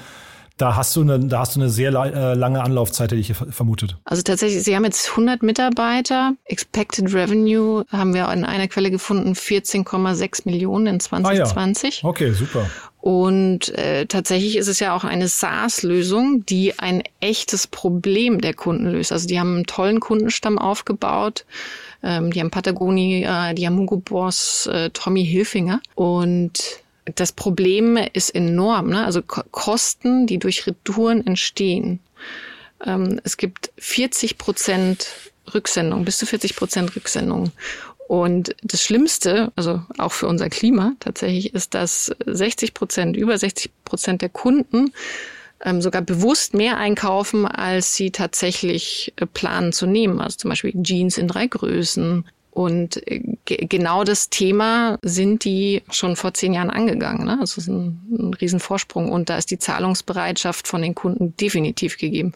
[0.57, 3.97] da hast du eine, da hast du eine sehr äh, lange Anlaufzeit, hätte ich vermutet.
[4.05, 6.33] Also tatsächlich, Sie haben jetzt 100 Mitarbeiter.
[6.45, 12.01] Expected Revenue haben wir in einer Quelle gefunden, 14,6 Millionen in 2020.
[12.03, 12.09] Ah, ja.
[12.09, 12.69] Okay, super.
[13.03, 18.89] Und äh, tatsächlich ist es ja auch eine SaaS-Lösung, die ein echtes Problem der Kunden
[18.89, 19.11] löst.
[19.11, 21.43] Also die haben einen tollen Kundenstamm aufgebaut.
[22.01, 25.81] Ähm, die haben Patagonia, äh, die haben Hugo Boss, äh, Tommy Hilfinger.
[25.95, 26.81] Und
[27.15, 29.03] das Problem ist enorm, ne?
[29.03, 31.99] also Kosten, die durch Retouren entstehen.
[32.85, 35.09] Ähm, es gibt 40 Prozent
[35.53, 37.51] Rücksendung, bis zu 40 Prozent Rücksendung.
[38.13, 43.71] Und das Schlimmste, also auch für unser Klima tatsächlich, ist, dass 60 Prozent, über 60
[43.85, 44.93] Prozent der Kunden
[45.65, 50.21] ähm, sogar bewusst mehr einkaufen, als sie tatsächlich äh, planen zu nehmen.
[50.21, 56.15] Also zum Beispiel Jeans in drei Größen, Und äh, genau das Thema sind die schon
[56.15, 57.25] vor zehn Jahren angegangen.
[57.25, 57.39] Ne?
[57.41, 62.33] Das ist ein, ein Riesenvorsprung und da ist die Zahlungsbereitschaft von den Kunden definitiv gegeben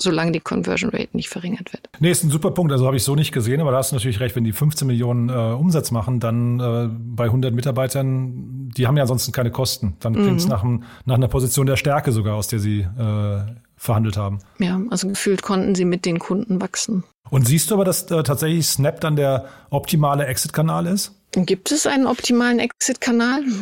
[0.00, 1.88] solange die Conversion Rate nicht verringert wird.
[1.98, 2.72] Nee, ist ein super Punkt.
[2.72, 4.86] Also habe ich so nicht gesehen, aber da hast du natürlich recht, wenn die 15
[4.86, 9.96] Millionen äh, Umsatz machen, dann äh, bei 100 Mitarbeitern, die haben ja ansonsten keine Kosten.
[10.00, 10.50] Dann klingt es mhm.
[10.50, 10.64] nach,
[11.04, 13.40] nach einer Position der Stärke sogar, aus der sie äh,
[13.76, 14.40] verhandelt haben.
[14.58, 17.04] Ja, also gefühlt konnten sie mit den Kunden wachsen.
[17.30, 21.19] Und siehst du aber, dass äh, tatsächlich Snap dann der optimale Exit-Kanal ist?
[21.32, 23.44] Gibt es einen optimalen Exit-Kanal?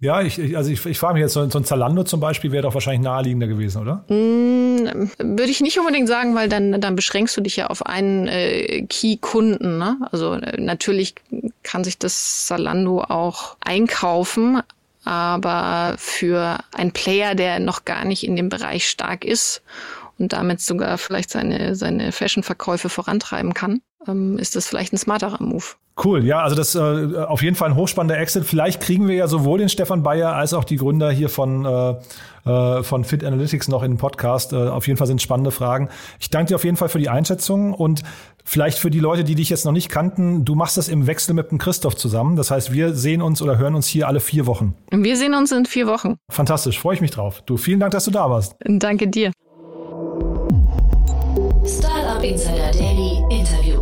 [0.00, 2.62] Ja, ich, ich, also ich, ich frage mich jetzt, so, ein Zalando zum Beispiel wäre
[2.62, 4.04] doch wahrscheinlich naheliegender gewesen, oder?
[4.08, 8.28] Mm, würde ich nicht unbedingt sagen, weil dann, dann beschränkst du dich ja auf einen
[8.28, 9.78] äh, Key-Kunden.
[9.78, 9.96] Ne?
[10.12, 11.14] Also äh, natürlich
[11.62, 14.60] kann sich das Zalando auch einkaufen,
[15.04, 19.62] aber für einen Player, der noch gar nicht in dem Bereich stark ist
[20.18, 25.42] und damit sogar vielleicht seine, seine Fashion-Verkäufe vorantreiben kann, ähm, ist das vielleicht ein smarterer
[25.42, 25.64] Move.
[26.02, 28.44] Cool, ja, also das äh, auf jeden Fall ein hochspannender Exit.
[28.44, 31.94] Vielleicht kriegen wir ja sowohl den Stefan Bayer als auch die Gründer hier von, äh,
[32.50, 34.52] äh, von Fit Analytics noch in den Podcast.
[34.52, 35.88] Äh, auf jeden Fall sind spannende Fragen.
[36.20, 38.02] Ich danke dir auf jeden Fall für die Einschätzung und
[38.44, 41.34] vielleicht für die Leute, die dich jetzt noch nicht kannten, du machst das im Wechsel
[41.34, 42.36] mit dem Christoph zusammen.
[42.36, 44.74] Das heißt, wir sehen uns oder hören uns hier alle vier Wochen.
[44.92, 46.16] Wir sehen uns in vier Wochen.
[46.30, 47.42] Fantastisch, freue ich mich drauf.
[47.46, 48.54] Du, vielen Dank, dass du da warst.
[48.66, 49.32] Danke dir.
[51.64, 53.75] Startup Insider Daily Interview.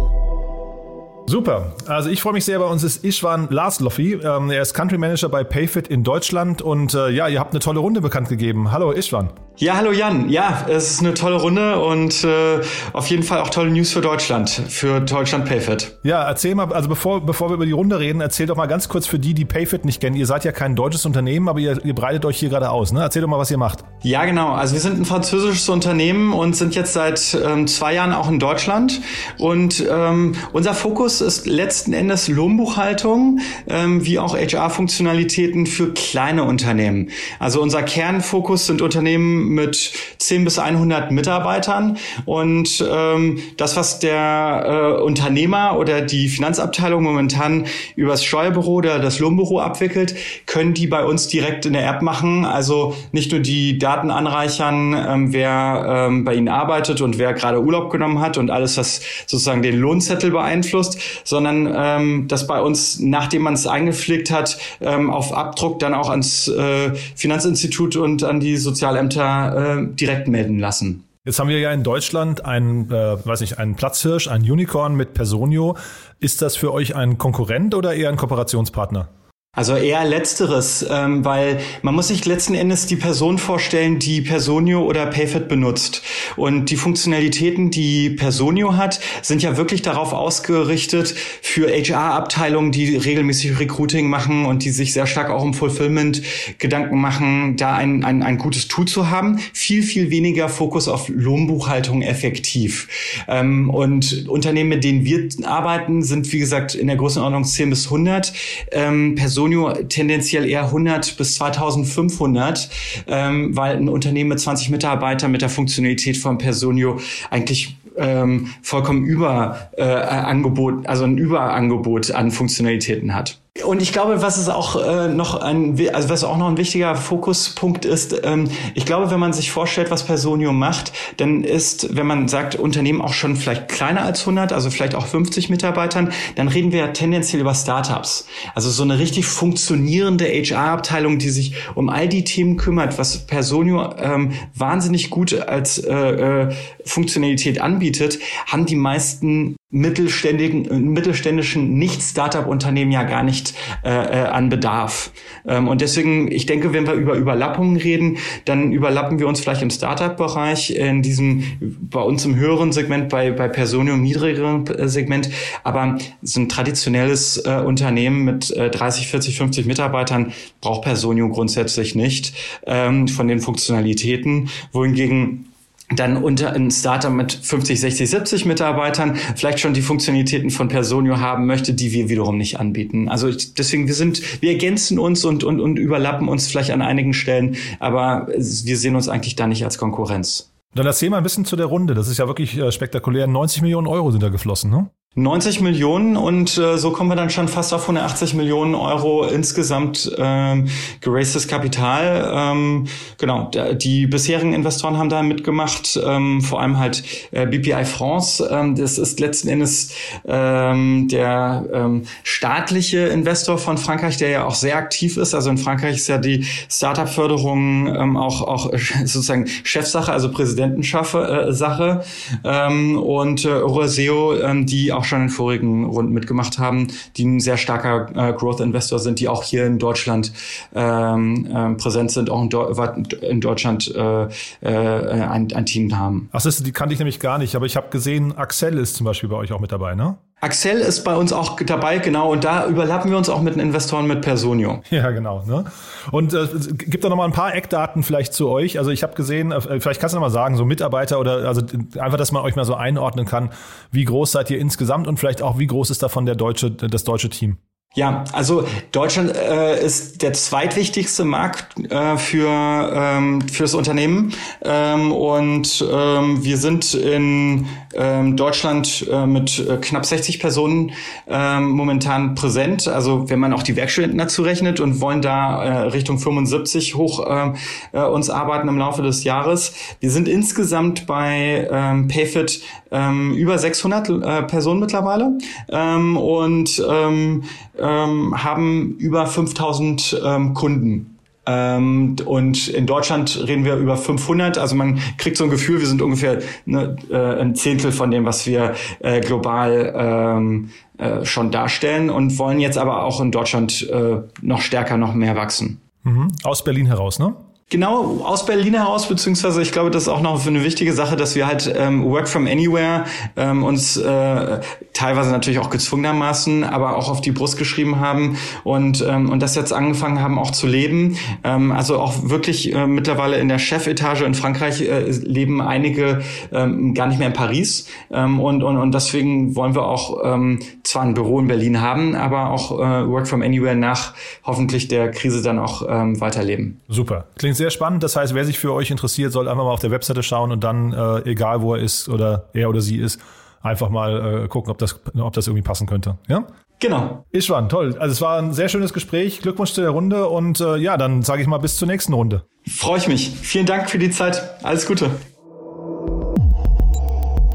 [1.27, 1.73] Super.
[1.87, 2.59] Also ich freue mich sehr.
[2.59, 4.15] Bei uns ist Ishwan Lasloffi.
[4.15, 6.61] Ähm, er ist Country Manager bei Payfit in Deutschland.
[6.61, 8.71] Und äh, ja, ihr habt eine tolle Runde bekannt gegeben.
[8.73, 9.31] Hallo Ishwan.
[9.57, 10.31] Ja, hallo Jan.
[10.31, 12.61] Ja, es ist eine tolle Runde und äh,
[12.93, 15.97] auf jeden Fall auch tolle News für Deutschland, für Deutschland Payfit.
[16.03, 18.89] Ja, erzähl mal, also bevor, bevor wir über die Runde reden, erzähl doch mal ganz
[18.89, 20.17] kurz für die, die Payfit nicht kennen.
[20.17, 22.93] Ihr seid ja kein deutsches Unternehmen, aber ihr, ihr breitet euch hier gerade aus.
[22.93, 23.01] Ne?
[23.01, 23.85] Erzähl doch mal, was ihr macht.
[24.03, 24.55] Ja, genau.
[24.55, 28.41] Also wir sind ein französisches Unternehmen und sind jetzt seit ähm, zwei Jahren auch in
[28.41, 29.03] Deutschland.
[29.39, 33.39] Und ähm, unser Fokus ist letzten Endes Lohnbuchhaltung,
[33.69, 37.11] ähm, wie auch HR-Funktionalitäten für kleine Unternehmen.
[37.39, 41.99] Also unser Kernfokus sind Unternehmen, mit 10 bis 100 Mitarbeitern.
[42.25, 49.19] Und ähm, das, was der äh, Unternehmer oder die Finanzabteilung momentan übers Steuerbüro oder das
[49.19, 50.15] Lohnbüro abwickelt,
[50.47, 52.45] können die bei uns direkt in der App machen.
[52.45, 57.63] Also nicht nur die Daten anreichern, ähm, wer ähm, bei ihnen arbeitet und wer gerade
[57.63, 62.99] Urlaub genommen hat und alles, was sozusagen den Lohnzettel beeinflusst, sondern ähm, dass bei uns,
[63.01, 68.41] nachdem man es eingepflegt hat, ähm, auf Abdruck dann auch ans äh, Finanzinstitut und an
[68.41, 71.05] die Sozialämter äh, direkt melden lassen.
[71.27, 75.15] Jetzt haben wir ja in Deutschland einen, äh, weiß nicht, einen Platzhirsch, einen Unicorn mit
[75.15, 75.77] Personio.
[76.21, 79.09] Ist das für euch ein Konkurrent oder eher ein Kooperationspartner?
[79.57, 84.83] Also eher letzteres, ähm, weil man muss sich letzten Endes die Person vorstellen, die Personio
[84.83, 86.03] oder Payfit benutzt.
[86.35, 93.61] Und die Funktionalitäten, die Personio hat, sind ja wirklich darauf ausgerichtet für HR-Abteilungen, die regelmäßig
[93.61, 96.23] Recruiting machen und die sich sehr stark auch um Fulfillment
[96.59, 99.39] Gedanken machen, da ein, ein, ein gutes Tool zu haben.
[99.53, 102.89] Viel, viel weniger Fokus auf Lohnbuchhaltung effektiv.
[103.29, 107.85] Ähm, und Unternehmen, mit denen wir arbeiten, sind wie gesagt in der Größenordnung 10 bis
[107.85, 108.33] 100
[108.73, 112.71] ähm, Personen Sonio tendenziell eher 100 bis 2500,
[113.07, 116.99] ähm, weil ein Unternehmen mit 20 Mitarbeitern mit der Funktionalität von Personio
[117.31, 123.39] eigentlich ähm, vollkommen über äh, Angebot, also ein Überangebot an Funktionalitäten hat.
[123.63, 126.97] Und ich glaube, was es auch äh, noch ein, also was auch noch ein wichtiger
[126.97, 132.05] Fokuspunkt ist, ähm, ich glaube, wenn man sich vorstellt, was Personio macht, dann ist, wenn
[132.05, 136.49] man sagt, Unternehmen auch schon vielleicht kleiner als 100, also vielleicht auch 50 Mitarbeitern, dann
[136.49, 138.27] reden wir ja tendenziell über Startups.
[138.57, 143.95] Also so eine richtig funktionierende HR-Abteilung, die sich um all die Themen kümmert, was Personio
[143.99, 153.03] ähm, wahnsinnig gut als äh, äh, Funktionalität anbietet, haben die meisten mittelständigen, mittelständischen Nicht-Startup-Unternehmen ja
[153.03, 155.11] gar nicht äh, äh, an Bedarf.
[155.47, 159.63] Ähm, und deswegen, ich denke, wenn wir über Überlappungen reden, dann überlappen wir uns vielleicht
[159.63, 164.89] im Startup-Bereich, in diesem, bei uns im höheren Segment, bei, bei Personio im niedrigeren äh,
[164.89, 165.29] Segment.
[165.65, 171.97] Aber so ein traditionelles äh, Unternehmen mit äh, 30, 40, 50 Mitarbeitern braucht Personio grundsätzlich
[171.97, 172.33] nicht
[172.65, 175.47] ähm, von den Funktionalitäten, wohingegen
[175.91, 181.19] dann unter ein Startup mit 50, 60, 70 Mitarbeitern vielleicht schon die Funktionalitäten von Personio
[181.19, 183.09] haben möchte, die wir wiederum nicht anbieten.
[183.09, 187.13] Also deswegen, wir sind, wir ergänzen uns und, und, und überlappen uns vielleicht an einigen
[187.13, 190.51] Stellen, aber wir sehen uns eigentlich da nicht als Konkurrenz.
[190.75, 191.95] Dann erzähl mal ein bisschen zu der Runde.
[191.95, 193.27] Das ist ja wirklich äh, spektakulär.
[193.27, 194.91] 90 Millionen Euro sind da geflossen, ne?
[195.17, 200.13] 90 Millionen und äh, so kommen wir dann schon fast auf 180 Millionen Euro insgesamt
[200.19, 200.67] ähm,
[201.01, 202.33] geracedes Kapital.
[202.35, 208.49] Ähm, genau, die bisherigen Investoren haben da mitgemacht, ähm, vor allem halt äh, BPI France.
[208.51, 209.93] Ähm, das ist letzten Endes
[210.27, 215.33] ähm, der ähm, staatliche Investor von Frankreich, der ja auch sehr aktiv ist.
[215.33, 218.73] Also in Frankreich ist ja die Startup-Förderung ähm, auch, auch
[219.05, 222.03] sozusagen Chefsache, also Präsidentenschafe äh, Sache.
[222.43, 227.25] Ähm, und äh, Euraseo, ähm, die auch auch schon in vorigen Runden mitgemacht haben, die
[227.25, 230.33] ein sehr starker äh, Growth Investor sind, die auch hier in Deutschland
[230.75, 232.73] ähm, äh, präsent sind, auch in, Do
[233.21, 234.29] in Deutschland äh, äh,
[234.63, 236.29] ein, ein Team haben.
[236.33, 239.05] Ach, das, die kannte ich nämlich gar nicht, aber ich habe gesehen, Axel ist zum
[239.05, 240.17] Beispiel bei euch auch mit dabei, ne?
[240.41, 243.61] Axel ist bei uns auch dabei, genau, und da überlappen wir uns auch mit den
[243.61, 244.83] Investoren mit Personio.
[244.91, 245.43] Ja, genau.
[245.47, 245.65] Ne?
[246.11, 248.79] Und äh, gibt da noch mal ein paar Eckdaten vielleicht zu euch.
[248.79, 251.63] Also ich habe gesehen, äh, vielleicht kannst du noch mal sagen, so Mitarbeiter oder also
[251.99, 253.51] einfach, dass man euch mal so einordnen kann,
[253.91, 257.05] wie groß seid ihr insgesamt und vielleicht auch wie groß ist davon der deutsche, das
[257.05, 257.57] deutsche Team?
[257.97, 262.51] Ja, also Deutschland äh, ist der zweitwichtigste Markt äh, für
[262.93, 264.33] ähm, für das Unternehmen
[264.65, 270.91] ähm, und ähm, wir sind in ähm, Deutschland äh, mit äh, knapp 60 Personen
[271.29, 272.89] ähm, momentan präsent.
[272.89, 277.25] Also wenn man auch die Werkstudenten dazu rechnet und wollen da äh, Richtung 75 hoch
[277.25, 277.53] äh,
[277.93, 279.73] äh, uns arbeiten im Laufe des Jahres.
[280.01, 282.61] Wir sind insgesamt bei ähm, Payfit
[282.95, 285.37] ähm, über 600 äh, Personen mittlerweile
[285.69, 287.43] ähm, und ähm,
[287.79, 291.11] ähm, haben über 5000 ähm, Kunden.
[291.47, 294.57] Ähm, und in Deutschland reden wir über 500.
[294.57, 298.25] Also man kriegt so ein Gefühl, wir sind ungefähr ne, äh, ein Zehntel von dem,
[298.25, 303.89] was wir äh, global ähm, äh, schon darstellen und wollen jetzt aber auch in Deutschland
[303.91, 305.81] äh, noch stärker, noch mehr wachsen.
[306.05, 306.29] Mhm.
[306.45, 307.35] Aus Berlin heraus, ne?
[307.71, 311.35] Genau, aus Berlin heraus, beziehungsweise ich glaube, das ist auch noch eine wichtige Sache, dass
[311.35, 313.05] wir halt ähm, Work from Anywhere
[313.37, 314.61] ähm, uns äh,
[314.93, 319.55] teilweise natürlich auch gezwungenermaßen, aber auch auf die Brust geschrieben haben und, ähm, und das
[319.57, 321.17] jetzt angefangen haben auch zu leben.
[321.43, 326.21] Ähm, also auch wirklich äh, mittlerweile in der Chefetage in Frankreich äh, leben einige
[326.53, 330.61] ähm, gar nicht mehr in Paris ähm, und, und, und deswegen wollen wir auch ähm,
[330.85, 335.11] zwar ein Büro in Berlin haben, aber auch äh, Work from Anywhere nach hoffentlich der
[335.11, 336.81] Krise dann auch ähm, weiterleben.
[336.89, 338.03] Super, klingt Klingt sehr spannend.
[338.03, 340.65] Das heißt, wer sich für euch interessiert, soll einfach mal auf der Webseite schauen und
[340.65, 343.21] dann, äh, egal wo er ist oder er oder sie ist,
[343.63, 346.19] einfach mal äh, gucken, ob das, ob das irgendwie passen könnte.
[346.27, 346.49] Ja?
[346.81, 347.25] Genau.
[347.31, 347.97] Ischwan, toll.
[347.99, 349.41] Also es war ein sehr schönes Gespräch.
[349.41, 352.45] Glückwunsch zu der Runde und äh, ja, dann sage ich mal bis zur nächsten Runde.
[352.69, 353.31] Freue ich mich.
[353.31, 354.43] Vielen Dank für die Zeit.
[354.65, 355.11] Alles Gute.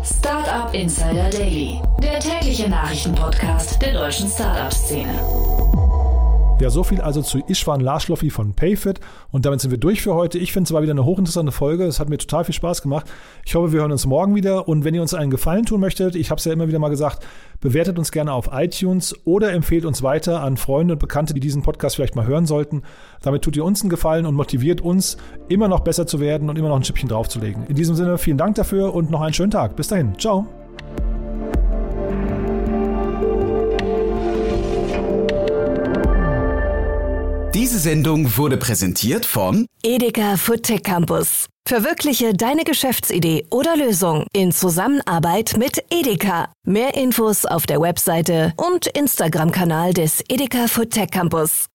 [0.01, 5.68] Startup Insider Daily, der tägliche Nachrichtenpodcast der deutschen Startup-Szene.
[6.61, 8.99] Ja, so viel also zu Ishwan Larschloffi von Payfit.
[9.31, 10.37] Und damit sind wir durch für heute.
[10.37, 11.85] Ich finde es war wieder eine hochinteressante Folge.
[11.85, 13.05] Es hat mir total viel Spaß gemacht.
[13.45, 14.67] Ich hoffe, wir hören uns morgen wieder.
[14.67, 16.89] Und wenn ihr uns einen Gefallen tun möchtet, ich habe es ja immer wieder mal
[16.89, 17.25] gesagt,
[17.61, 21.61] bewertet uns gerne auf iTunes oder empfehlt uns weiter an Freunde und Bekannte, die diesen
[21.61, 22.83] Podcast vielleicht mal hören sollten.
[23.21, 25.17] Damit tut ihr uns einen Gefallen und motiviert uns,
[25.47, 27.67] immer noch besser zu werden und immer noch ein Schippchen draufzulegen.
[27.67, 29.77] In diesem Sinne, vielen Dank dafür und noch einen schönen Tag.
[29.77, 30.17] Bis dahin.
[30.19, 30.45] Ciao.
[37.53, 41.47] Diese Sendung wurde präsentiert von Edeka Foodtech Campus.
[41.67, 46.51] Verwirkliche deine Geschäftsidee oder Lösung in Zusammenarbeit mit Edeka.
[46.65, 51.65] Mehr Infos auf der Webseite und Instagram-Kanal des Edeka Foodtech Campus.